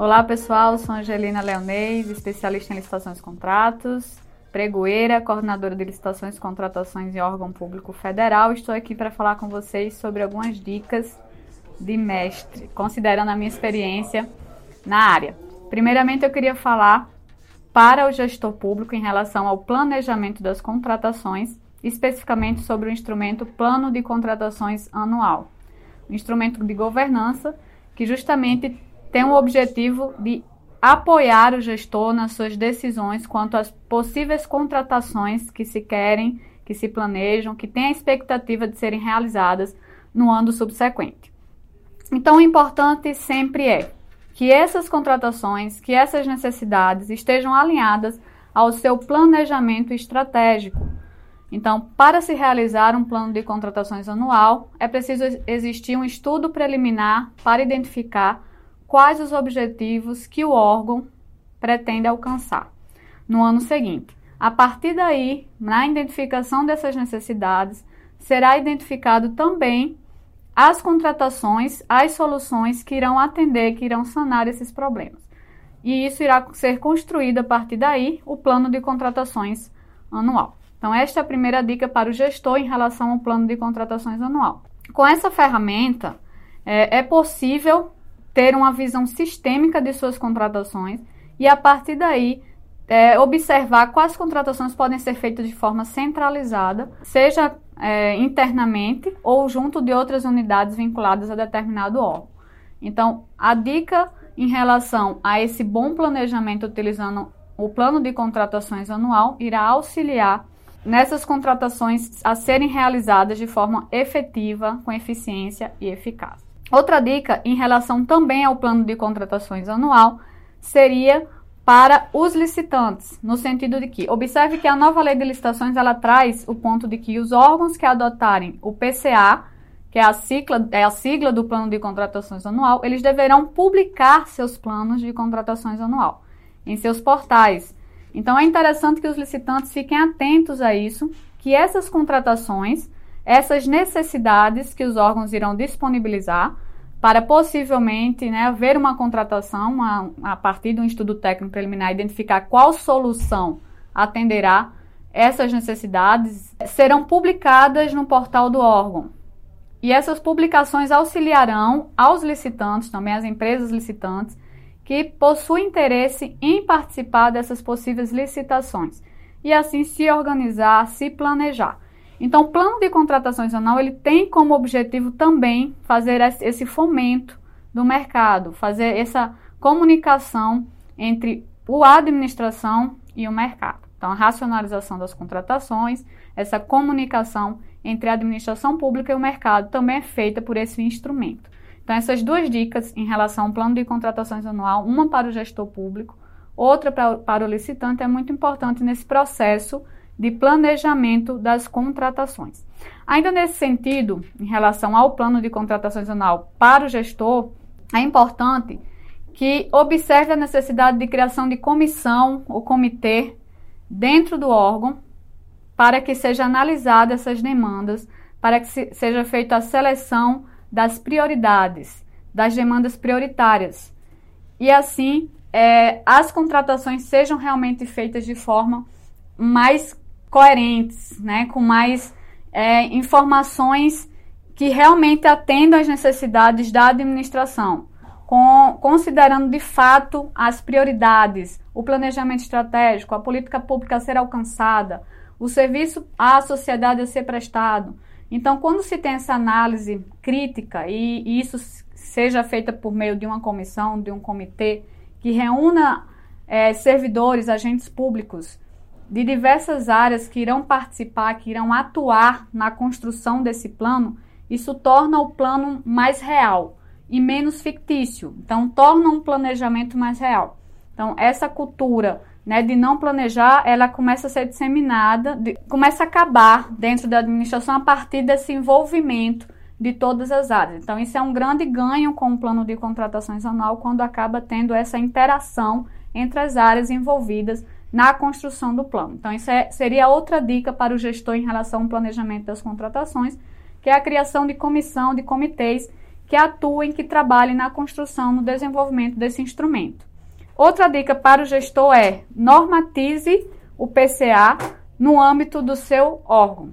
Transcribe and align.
Olá 0.00 0.24
pessoal, 0.24 0.78
sou 0.78 0.94
Angelina 0.94 1.42
Leonês, 1.42 2.08
especialista 2.08 2.72
em 2.72 2.76
licitações 2.76 3.18
e 3.18 3.22
contratos, 3.22 4.18
pregoeira, 4.50 5.20
coordenadora 5.20 5.76
de 5.76 5.84
licitações 5.84 6.38
contratações 6.38 7.14
em 7.14 7.20
órgão 7.20 7.52
público 7.52 7.92
federal. 7.92 8.50
Estou 8.50 8.74
aqui 8.74 8.94
para 8.94 9.10
falar 9.10 9.36
com 9.36 9.46
vocês 9.46 9.92
sobre 9.92 10.22
algumas 10.22 10.58
dicas 10.58 11.20
de 11.78 11.98
mestre, 11.98 12.70
considerando 12.74 13.28
a 13.28 13.36
minha 13.36 13.48
experiência 13.48 14.26
na 14.86 14.96
área. 14.96 15.36
Primeiramente, 15.68 16.24
eu 16.24 16.30
queria 16.30 16.54
falar 16.54 17.10
para 17.70 18.08
o 18.08 18.10
gestor 18.10 18.52
público 18.52 18.94
em 18.94 19.02
relação 19.02 19.46
ao 19.46 19.58
planejamento 19.58 20.42
das 20.42 20.62
contratações, 20.62 21.58
especificamente 21.84 22.62
sobre 22.62 22.88
o 22.88 22.90
instrumento 22.90 23.44
Plano 23.44 23.90
de 23.90 24.00
Contratações 24.00 24.88
Anual, 24.94 25.50
um 26.08 26.14
instrumento 26.14 26.64
de 26.64 26.72
governança 26.72 27.54
que 27.94 28.06
justamente 28.06 28.80
tem 29.10 29.24
o 29.24 29.34
objetivo 29.34 30.14
de 30.18 30.42
apoiar 30.80 31.54
o 31.54 31.60
gestor 31.60 32.12
nas 32.12 32.32
suas 32.32 32.56
decisões 32.56 33.26
quanto 33.26 33.56
às 33.56 33.70
possíveis 33.70 34.46
contratações 34.46 35.50
que 35.50 35.64
se 35.64 35.80
querem, 35.80 36.40
que 36.64 36.72
se 36.72 36.88
planejam, 36.88 37.54
que 37.54 37.66
têm 37.66 37.86
a 37.86 37.90
expectativa 37.90 38.66
de 38.66 38.78
serem 38.78 39.00
realizadas 39.00 39.76
no 40.14 40.30
ano 40.30 40.52
subsequente. 40.52 41.32
Então, 42.12 42.36
o 42.36 42.40
importante 42.40 43.14
sempre 43.14 43.66
é 43.66 43.92
que 44.32 44.50
essas 44.50 44.88
contratações, 44.88 45.80
que 45.80 45.92
essas 45.92 46.26
necessidades 46.26 47.10
estejam 47.10 47.54
alinhadas 47.54 48.18
ao 48.54 48.72
seu 48.72 48.96
planejamento 48.96 49.92
estratégico. 49.92 50.88
Então, 51.52 51.88
para 51.96 52.20
se 52.20 52.34
realizar 52.34 52.96
um 52.96 53.04
plano 53.04 53.32
de 53.32 53.42
contratações 53.42 54.08
anual, 54.08 54.70
é 54.78 54.88
preciso 54.88 55.24
existir 55.46 55.96
um 55.96 56.04
estudo 56.04 56.50
preliminar 56.50 57.32
para 57.42 57.62
identificar 57.62 58.42
quais 58.90 59.20
os 59.20 59.32
objetivos 59.32 60.26
que 60.26 60.44
o 60.44 60.50
órgão 60.50 61.06
pretende 61.60 62.08
alcançar 62.08 62.72
no 63.28 63.40
ano 63.40 63.60
seguinte. 63.60 64.16
A 64.38 64.50
partir 64.50 64.94
daí, 64.94 65.46
na 65.60 65.86
identificação 65.86 66.66
dessas 66.66 66.96
necessidades, 66.96 67.86
será 68.18 68.58
identificado 68.58 69.28
também 69.28 69.96
as 70.56 70.82
contratações, 70.82 71.84
as 71.88 72.12
soluções 72.12 72.82
que 72.82 72.96
irão 72.96 73.16
atender, 73.16 73.76
que 73.76 73.84
irão 73.84 74.04
sanar 74.04 74.48
esses 74.48 74.72
problemas. 74.72 75.22
E 75.84 76.04
isso 76.04 76.24
irá 76.24 76.44
ser 76.52 76.80
construído 76.80 77.38
a 77.38 77.44
partir 77.44 77.76
daí 77.76 78.20
o 78.26 78.36
plano 78.36 78.68
de 78.68 78.80
contratações 78.80 79.70
anual. 80.10 80.58
Então, 80.78 80.92
esta 80.92 81.20
é 81.20 81.22
a 81.22 81.26
primeira 81.26 81.62
dica 81.62 81.88
para 81.88 82.10
o 82.10 82.12
gestor 82.12 82.56
em 82.56 82.68
relação 82.68 83.12
ao 83.12 83.20
plano 83.20 83.46
de 83.46 83.56
contratações 83.56 84.20
anual. 84.20 84.64
Com 84.92 85.06
essa 85.06 85.30
ferramenta, 85.30 86.18
é, 86.66 86.98
é 86.98 87.02
possível 87.04 87.92
ter 88.32 88.54
uma 88.54 88.72
visão 88.72 89.06
sistêmica 89.06 89.80
de 89.80 89.92
suas 89.92 90.18
contratações 90.18 91.00
e, 91.38 91.46
a 91.46 91.56
partir 91.56 91.96
daí, 91.96 92.42
é, 92.86 93.18
observar 93.18 93.92
quais 93.92 94.16
contratações 94.16 94.74
podem 94.74 94.98
ser 94.98 95.14
feitas 95.14 95.46
de 95.46 95.54
forma 95.54 95.84
centralizada, 95.84 96.90
seja 97.02 97.54
é, 97.80 98.16
internamente 98.16 99.16
ou 99.22 99.48
junto 99.48 99.80
de 99.80 99.92
outras 99.92 100.24
unidades 100.24 100.76
vinculadas 100.76 101.30
a 101.30 101.34
determinado 101.34 102.00
órgão. 102.00 102.28
Então, 102.82 103.24
a 103.38 103.54
dica 103.54 104.10
em 104.36 104.48
relação 104.48 105.20
a 105.22 105.40
esse 105.40 105.62
bom 105.62 105.94
planejamento 105.94 106.66
utilizando 106.66 107.32
o 107.56 107.68
plano 107.68 108.00
de 108.00 108.12
contratações 108.12 108.90
anual 108.90 109.36
irá 109.38 109.60
auxiliar 109.60 110.46
nessas 110.84 111.24
contratações 111.24 112.24
a 112.24 112.34
serem 112.34 112.68
realizadas 112.68 113.38
de 113.38 113.46
forma 113.46 113.86
efetiva, 113.92 114.80
com 114.84 114.90
eficiência 114.90 115.72
e 115.80 115.86
eficácia. 115.88 116.49
Outra 116.70 117.00
dica 117.00 117.40
em 117.44 117.56
relação 117.56 118.04
também 118.04 118.44
ao 118.44 118.56
plano 118.56 118.84
de 118.84 118.94
contratações 118.94 119.68
anual 119.68 120.20
seria 120.60 121.26
para 121.64 122.08
os 122.12 122.34
licitantes, 122.34 123.18
no 123.22 123.36
sentido 123.36 123.80
de 123.80 123.88
que 123.88 124.08
observe 124.08 124.58
que 124.58 124.68
a 124.68 124.76
nova 124.76 125.02
lei 125.02 125.16
de 125.16 125.24
licitações 125.24 125.76
ela 125.76 125.94
traz 125.94 126.44
o 126.46 126.54
ponto 126.54 126.86
de 126.86 126.96
que 126.96 127.18
os 127.18 127.32
órgãos 127.32 127.76
que 127.76 127.84
adotarem 127.84 128.58
o 128.62 128.72
PCA, 128.72 129.44
que 129.90 129.98
é 129.98 130.04
a 130.04 130.12
sigla, 130.12 130.68
é 130.70 130.84
a 130.84 130.90
sigla 130.90 131.32
do 131.32 131.44
plano 131.44 131.68
de 131.68 131.78
contratações 131.78 132.46
anual, 132.46 132.80
eles 132.84 133.02
deverão 133.02 133.46
publicar 133.46 134.28
seus 134.28 134.56
planos 134.56 135.00
de 135.00 135.12
contratações 135.12 135.80
anual 135.80 136.22
em 136.64 136.76
seus 136.76 137.00
portais. 137.00 137.74
Então 138.14 138.38
é 138.38 138.44
interessante 138.44 139.00
que 139.00 139.08
os 139.08 139.16
licitantes 139.16 139.72
fiquem 139.72 139.98
atentos 139.98 140.60
a 140.60 140.74
isso, 140.74 141.10
que 141.38 141.52
essas 141.52 141.88
contratações 141.88 142.88
essas 143.24 143.66
necessidades 143.66 144.74
que 144.74 144.84
os 144.84 144.96
órgãos 144.96 145.32
irão 145.32 145.54
disponibilizar 145.54 146.56
para 147.00 147.22
possivelmente 147.22 148.30
né, 148.30 148.42
haver 148.42 148.76
uma 148.76 148.96
contratação 148.96 149.72
uma, 149.72 150.10
a 150.22 150.36
partir 150.36 150.74
de 150.74 150.80
um 150.80 150.84
estudo 150.84 151.14
técnico 151.14 151.52
preliminar, 151.52 151.90
identificar 151.90 152.42
qual 152.42 152.72
solução 152.72 153.60
atenderá 153.94 154.72
essas 155.12 155.52
necessidades, 155.52 156.54
serão 156.66 157.04
publicadas 157.04 157.92
no 157.92 158.06
portal 158.06 158.48
do 158.48 158.60
órgão. 158.60 159.10
E 159.82 159.92
essas 159.92 160.20
publicações 160.20 160.90
auxiliarão 160.90 161.88
aos 161.96 162.22
licitantes, 162.22 162.90
também 162.90 163.14
às 163.14 163.24
empresas 163.24 163.70
licitantes, 163.70 164.38
que 164.84 165.04
possuem 165.04 165.66
interesse 165.66 166.36
em 166.40 166.64
participar 166.64 167.30
dessas 167.30 167.62
possíveis 167.62 168.12
licitações 168.12 169.02
e 169.42 169.52
assim 169.52 169.84
se 169.84 170.10
organizar, 170.10 170.86
se 170.88 171.08
planejar. 171.08 171.78
Então, 172.20 172.42
o 172.42 172.48
plano 172.48 172.78
de 172.78 172.90
contratações 172.90 173.54
anual 173.54 173.80
ele 173.80 173.92
tem 173.92 174.28
como 174.28 174.54
objetivo 174.54 175.10
também 175.10 175.74
fazer 175.82 176.20
esse 176.42 176.66
fomento 176.66 177.40
do 177.72 177.82
mercado, 177.82 178.52
fazer 178.52 178.96
essa 178.98 179.34
comunicação 179.58 180.66
entre 180.98 181.48
a 181.82 181.96
administração 181.96 182.96
e 183.16 183.26
o 183.26 183.32
mercado. 183.32 183.80
Então, 183.96 184.10
a 184.10 184.14
racionalização 184.14 184.98
das 184.98 185.14
contratações, 185.14 186.04
essa 186.36 186.60
comunicação 186.60 187.60
entre 187.82 188.10
a 188.10 188.14
administração 188.14 188.76
pública 188.76 189.12
e 189.12 189.14
o 189.14 189.20
mercado 189.20 189.70
também 189.70 189.96
é 189.96 190.02
feita 190.02 190.42
por 190.42 190.56
esse 190.56 190.82
instrumento. 190.82 191.48
Então, 191.82 191.96
essas 191.96 192.22
duas 192.22 192.50
dicas 192.50 192.94
em 192.96 193.06
relação 193.06 193.46
ao 193.46 193.52
plano 193.52 193.74
de 193.74 193.84
contratações 193.84 194.44
anual, 194.44 194.84
uma 194.84 195.08
para 195.08 195.28
o 195.28 195.32
gestor 195.32 195.66
público, 195.66 196.18
outra 196.56 196.92
para, 196.92 197.16
para 197.16 197.44
o 197.44 197.48
licitante, 197.48 198.02
é 198.02 198.06
muito 198.06 198.32
importante 198.32 198.82
nesse 198.82 199.04
processo 199.04 199.82
de 200.20 200.30
planejamento 200.30 201.38
das 201.38 201.66
contratações. 201.66 202.62
Ainda 203.06 203.32
nesse 203.32 203.54
sentido, 203.54 204.22
em 204.38 204.44
relação 204.44 204.94
ao 204.94 205.12
plano 205.12 205.40
de 205.40 205.48
contratações 205.48 206.10
anual 206.10 206.52
para 206.58 206.84
o 206.84 206.88
gestor, 206.90 207.52
é 207.94 208.00
importante 208.00 208.78
que 209.32 209.66
observe 209.72 210.34
a 210.34 210.36
necessidade 210.36 210.98
de 210.98 211.06
criação 211.06 211.48
de 211.48 211.56
comissão 211.56 212.42
ou 212.46 212.60
comitê 212.60 213.34
dentro 213.88 214.36
do 214.36 214.50
órgão 214.50 214.98
para 215.74 216.02
que 216.02 216.14
seja 216.14 216.44
analisada 216.44 217.14
essas 217.14 217.40
demandas, 217.40 218.06
para 218.42 218.60
que 218.60 218.94
seja 218.94 219.24
feita 219.24 219.56
a 219.56 219.62
seleção 219.62 220.44
das 220.70 220.98
prioridades, 220.98 222.04
das 222.34 222.54
demandas 222.54 222.94
prioritárias. 222.94 223.90
E 224.60 224.70
assim, 224.70 225.30
é, 225.50 226.02
as 226.04 226.30
contratações 226.30 227.04
sejam 227.04 227.38
realmente 227.38 227.86
feitas 227.86 228.26
de 228.26 228.34
forma 228.34 228.84
mais 229.38 229.98
coerentes, 230.30 231.18
né, 231.20 231.46
com 231.46 231.60
mais 231.60 232.14
é, 232.52 232.84
informações 232.84 234.08
que 234.54 234.68
realmente 234.68 235.26
atendam 235.26 235.80
às 235.80 235.88
necessidades 235.88 236.70
da 236.70 236.88
administração, 236.88 237.88
com, 238.26 238.78
considerando 238.80 239.50
de 239.50 239.58
fato 239.58 240.30
as 240.34 240.60
prioridades, 240.60 241.58
o 241.74 241.82
planejamento 241.82 242.40
estratégico, 242.40 243.14
a 243.14 243.20
política 243.20 243.58
pública 243.58 243.96
a 243.96 244.00
ser 244.00 244.16
alcançada, 244.16 245.02
o 245.38 245.48
serviço 245.48 246.06
à 246.18 246.40
sociedade 246.42 247.00
a 247.00 247.06
ser 247.06 247.24
prestado. 247.24 247.98
Então, 248.30 248.58
quando 248.58 248.82
se 248.82 248.98
tem 248.98 249.14
essa 249.14 249.34
análise 249.34 250.04
crítica 250.22 250.86
e, 250.86 251.22
e 251.22 251.40
isso 251.40 251.58
seja 251.94 252.44
feita 252.44 252.72
por 252.72 252.92
meio 252.92 253.16
de 253.16 253.26
uma 253.26 253.40
comissão, 253.40 254.00
de 254.00 254.12
um 254.12 254.20
comitê 254.20 254.82
que 255.20 255.32
reúna 255.32 256.06
é, 256.46 256.72
servidores, 256.72 257.48
agentes 257.48 257.88
públicos 257.88 258.58
de 259.10 259.24
diversas 259.24 259.88
áreas 259.88 260.28
que 260.28 260.38
irão 260.38 260.62
participar, 260.62 261.34
que 261.34 261.50
irão 261.50 261.72
atuar 261.72 262.46
na 262.52 262.70
construção 262.70 263.42
desse 263.42 263.68
plano, 263.68 264.16
isso 264.48 264.72
torna 264.72 265.18
o 265.18 265.30
plano 265.30 265.82
mais 265.84 266.20
real 266.20 266.78
e 267.08 267.20
menos 267.20 267.60
fictício. 267.60 268.34
Então, 268.38 268.68
torna 268.68 269.08
um 269.08 269.20
planejamento 269.20 269.98
mais 269.98 270.20
real. 270.20 270.58
Então, 270.94 271.14
essa 271.18 271.48
cultura 271.48 272.22
né, 272.46 272.62
de 272.62 272.76
não 272.76 272.98
planejar, 272.98 273.62
ela 273.66 273.88
começa 273.88 274.28
a 274.28 274.30
ser 274.30 274.46
disseminada, 274.46 275.34
de, 275.34 275.54
começa 275.68 276.04
a 276.04 276.06
acabar 276.06 276.70
dentro 276.72 277.08
da 277.08 277.18
administração 277.18 277.74
a 277.76 277.80
partir 277.80 278.22
desse 278.22 278.52
envolvimento 278.52 279.48
de 279.78 279.92
todas 279.92 280.30
as 280.30 280.50
áreas. 280.50 280.84
Então, 280.84 280.98
isso 280.98 281.16
é 281.18 281.22
um 281.22 281.32
grande 281.32 281.64
ganho 281.64 282.12
com 282.12 282.32
o 282.32 282.38
plano 282.38 282.64
de 282.64 282.76
contratações 282.76 283.44
anual, 283.44 283.78
quando 283.78 284.02
acaba 284.02 284.40
tendo 284.40 284.72
essa 284.72 284.98
interação 284.98 285.86
entre 286.14 286.38
as 286.38 286.56
áreas 286.56 286.90
envolvidas 286.90 287.64
na 287.92 288.14
construção 288.14 288.74
do 288.74 288.84
plano. 288.84 289.14
Então, 289.14 289.32
isso 289.32 289.50
é, 289.50 289.70
seria 289.70 290.08
outra 290.08 290.40
dica 290.40 290.72
para 290.72 290.94
o 290.94 290.98
gestor 290.98 291.34
em 291.34 291.44
relação 291.44 291.82
ao 291.82 291.88
planejamento 291.88 292.44
das 292.44 292.62
contratações, 292.62 293.36
que 293.82 293.90
é 293.90 293.92
a 293.92 294.00
criação 294.00 294.46
de 294.46 294.54
comissão, 294.54 295.14
de 295.14 295.22
comitês, 295.22 295.90
que 296.26 296.36
atuem, 296.36 296.92
que 296.92 297.02
trabalhem 297.02 297.56
na 297.56 297.70
construção, 297.70 298.32
no 298.32 298.42
desenvolvimento 298.42 299.16
desse 299.18 299.42
instrumento. 299.42 300.06
Outra 300.56 300.88
dica 300.88 301.14
para 301.14 301.42
o 301.42 301.46
gestor 301.46 301.94
é 301.94 302.22
normatize 302.34 303.48
o 303.76 303.88
PCA 303.88 304.56
no 304.98 305.20
âmbito 305.20 305.60
do 305.62 305.74
seu 305.74 306.20
órgão. 306.24 306.72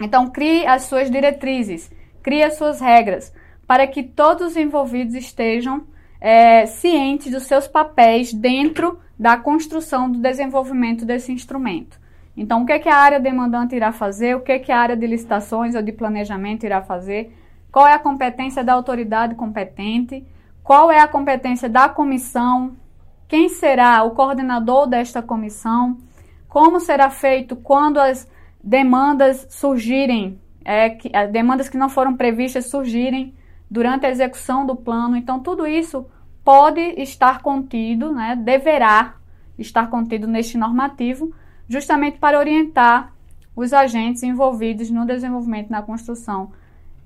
Então, 0.00 0.28
crie 0.28 0.66
as 0.66 0.82
suas 0.82 1.10
diretrizes, 1.10 1.90
crie 2.22 2.44
as 2.44 2.54
suas 2.54 2.80
regras, 2.80 3.32
para 3.66 3.86
que 3.86 4.02
todos 4.02 4.48
os 4.48 4.56
envolvidos 4.56 5.14
estejam 5.14 5.84
é, 6.20 6.66
cientes 6.66 7.32
dos 7.32 7.44
seus 7.44 7.66
papéis 7.66 8.32
dentro 8.32 9.00
da 9.18 9.36
construção 9.36 10.10
do 10.10 10.18
desenvolvimento 10.18 11.04
desse 11.04 11.32
instrumento. 11.32 11.98
Então, 12.36 12.62
o 12.62 12.66
que, 12.66 12.72
é 12.72 12.78
que 12.78 12.88
a 12.88 12.96
área 12.96 13.18
demandante 13.18 13.74
irá 13.74 13.90
fazer? 13.90 14.36
O 14.36 14.40
que, 14.40 14.52
é 14.52 14.58
que 14.60 14.70
a 14.70 14.78
área 14.78 14.96
de 14.96 15.06
licitações 15.06 15.74
ou 15.74 15.82
de 15.82 15.90
planejamento 15.90 16.64
irá 16.64 16.80
fazer? 16.80 17.36
Qual 17.72 17.84
é 17.86 17.94
a 17.94 17.98
competência 17.98 18.62
da 18.62 18.74
autoridade 18.74 19.34
competente? 19.34 20.24
Qual 20.62 20.90
é 20.90 21.00
a 21.00 21.08
competência 21.08 21.68
da 21.68 21.88
comissão? 21.88 22.76
Quem 23.26 23.48
será 23.48 24.04
o 24.04 24.12
coordenador 24.12 24.86
desta 24.86 25.20
comissão? 25.20 25.98
Como 26.48 26.78
será 26.78 27.10
feito 27.10 27.56
quando 27.56 27.98
as 27.98 28.30
demandas 28.62 29.46
surgirem, 29.50 30.40
é, 30.64 30.90
que, 30.90 31.10
demandas 31.32 31.68
que 31.68 31.76
não 31.76 31.88
foram 31.88 32.16
previstas 32.16 32.70
surgirem 32.70 33.34
durante 33.68 34.06
a 34.06 34.10
execução 34.10 34.64
do 34.64 34.76
plano? 34.76 35.16
Então, 35.16 35.40
tudo 35.40 35.66
isso 35.66 36.06
pode 36.48 36.80
estar 36.96 37.42
contido, 37.42 38.10
né, 38.10 38.34
deverá 38.34 39.16
estar 39.58 39.90
contido 39.90 40.26
neste 40.26 40.56
normativo, 40.56 41.30
justamente 41.68 42.16
para 42.16 42.38
orientar 42.38 43.12
os 43.54 43.74
agentes 43.74 44.22
envolvidos 44.22 44.88
no 44.88 45.04
desenvolvimento 45.04 45.68
na 45.68 45.82
construção 45.82 46.50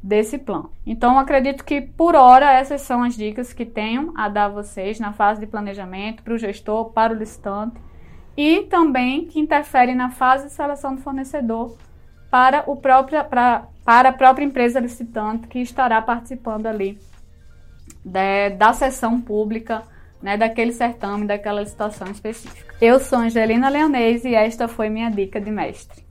desse 0.01 0.39
plano. 0.39 0.71
Então, 0.87 1.19
acredito 1.19 1.65
que 1.65 1.81
por 1.81 2.15
hora 2.15 2.53
essas 2.53 2.83
são 2.83 3.03
as 3.03 3.17
dicas 3.17 3.53
que 3.53 3.67
tenho 3.67 4.13
a 4.17 4.29
dar 4.29 4.45
a 4.45 4.49
vocês 4.49 5.01
na 5.01 5.13
fase 5.13 5.41
de 5.41 5.47
planejamento 5.49 6.23
para 6.23 6.35
o 6.35 6.39
gestor, 6.39 6.91
para 6.93 7.13
o 7.13 7.17
licitante 7.17 7.81
e 8.37 8.61
também 8.71 9.25
que 9.25 9.41
interferem 9.41 9.97
na 9.97 10.11
fase 10.11 10.47
de 10.47 10.53
seleção 10.53 10.95
do 10.95 11.01
fornecedor 11.01 11.77
para, 12.31 12.63
o 12.69 12.77
próprio, 12.77 13.25
para, 13.25 13.67
para 13.85 14.11
a 14.11 14.13
própria 14.13 14.45
empresa 14.45 14.79
licitante 14.79 15.49
que 15.49 15.59
estará 15.59 16.01
participando 16.01 16.67
ali 16.67 16.97
da 18.05 18.73
sessão 18.73 19.21
pública, 19.21 19.83
né, 20.21 20.37
daquele 20.37 20.73
certame, 20.73 21.27
daquela 21.27 21.61
licitação 21.61 22.09
específica. 22.11 22.75
Eu 22.81 22.99
sou 23.01 23.19
Angelina 23.19 23.69
Leonese 23.69 24.29
e 24.29 24.35
esta 24.35 24.69
foi 24.69 24.89
minha 24.89 25.11
dica 25.11 25.41
de 25.41 25.51
mestre. 25.51 26.05